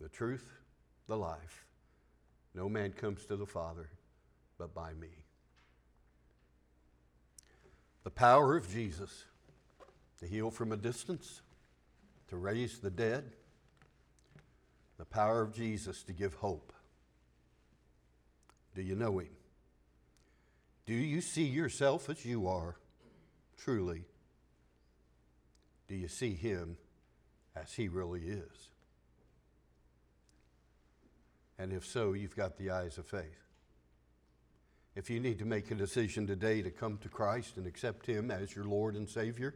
the 0.00 0.08
truth, 0.08 0.52
the 1.06 1.16
life. 1.16 1.67
No 2.58 2.68
man 2.68 2.90
comes 2.90 3.24
to 3.26 3.36
the 3.36 3.46
Father 3.46 3.88
but 4.58 4.74
by 4.74 4.92
me. 4.92 5.10
The 8.02 8.10
power 8.10 8.56
of 8.56 8.68
Jesus 8.68 9.26
to 10.18 10.26
heal 10.26 10.50
from 10.50 10.72
a 10.72 10.76
distance, 10.76 11.40
to 12.26 12.36
raise 12.36 12.80
the 12.80 12.90
dead, 12.90 13.30
the 14.96 15.04
power 15.04 15.40
of 15.40 15.54
Jesus 15.54 16.02
to 16.02 16.12
give 16.12 16.34
hope. 16.34 16.72
Do 18.74 18.82
you 18.82 18.96
know 18.96 19.20
Him? 19.20 19.30
Do 20.84 20.94
you 20.94 21.20
see 21.20 21.44
yourself 21.44 22.10
as 22.10 22.24
you 22.24 22.48
are, 22.48 22.74
truly? 23.56 24.02
Do 25.86 25.94
you 25.94 26.08
see 26.08 26.34
Him 26.34 26.76
as 27.54 27.74
He 27.74 27.86
really 27.86 28.22
is? 28.22 28.70
And 31.58 31.72
if 31.72 31.84
so, 31.84 32.12
you've 32.12 32.36
got 32.36 32.56
the 32.56 32.70
eyes 32.70 32.98
of 32.98 33.06
faith. 33.06 33.44
If 34.94 35.10
you 35.10 35.20
need 35.20 35.38
to 35.38 35.44
make 35.44 35.70
a 35.70 35.74
decision 35.74 36.26
today 36.26 36.62
to 36.62 36.70
come 36.70 36.98
to 36.98 37.08
Christ 37.08 37.56
and 37.56 37.66
accept 37.66 38.06
Him 38.06 38.30
as 38.30 38.54
your 38.54 38.64
Lord 38.64 38.96
and 38.96 39.08
Savior, 39.08 39.54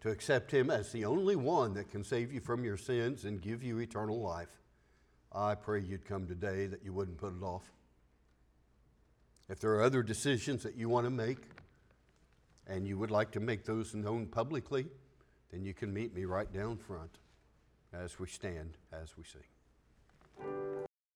to 0.00 0.10
accept 0.10 0.50
Him 0.50 0.70
as 0.70 0.92
the 0.92 1.04
only 1.04 1.34
one 1.34 1.74
that 1.74 1.90
can 1.90 2.04
save 2.04 2.32
you 2.32 2.40
from 2.40 2.64
your 2.64 2.76
sins 2.76 3.24
and 3.24 3.40
give 3.40 3.62
you 3.62 3.78
eternal 3.78 4.20
life, 4.20 4.60
I 5.32 5.54
pray 5.54 5.80
you'd 5.80 6.04
come 6.04 6.26
today 6.26 6.66
that 6.66 6.84
you 6.84 6.92
wouldn't 6.92 7.18
put 7.18 7.36
it 7.36 7.42
off. 7.42 7.64
If 9.48 9.60
there 9.60 9.72
are 9.72 9.82
other 9.82 10.02
decisions 10.02 10.62
that 10.62 10.76
you 10.76 10.88
want 10.88 11.06
to 11.06 11.10
make 11.10 11.38
and 12.66 12.86
you 12.86 12.96
would 12.98 13.10
like 13.10 13.32
to 13.32 13.40
make 13.40 13.64
those 13.64 13.94
known 13.94 14.26
publicly, 14.26 14.86
then 15.50 15.64
you 15.64 15.74
can 15.74 15.92
meet 15.92 16.14
me 16.14 16.24
right 16.24 16.50
down 16.52 16.76
front 16.76 17.18
as 17.92 18.18
we 18.18 18.26
stand, 18.28 18.76
as 18.92 19.16
we 19.16 19.24
sing. 19.24 20.63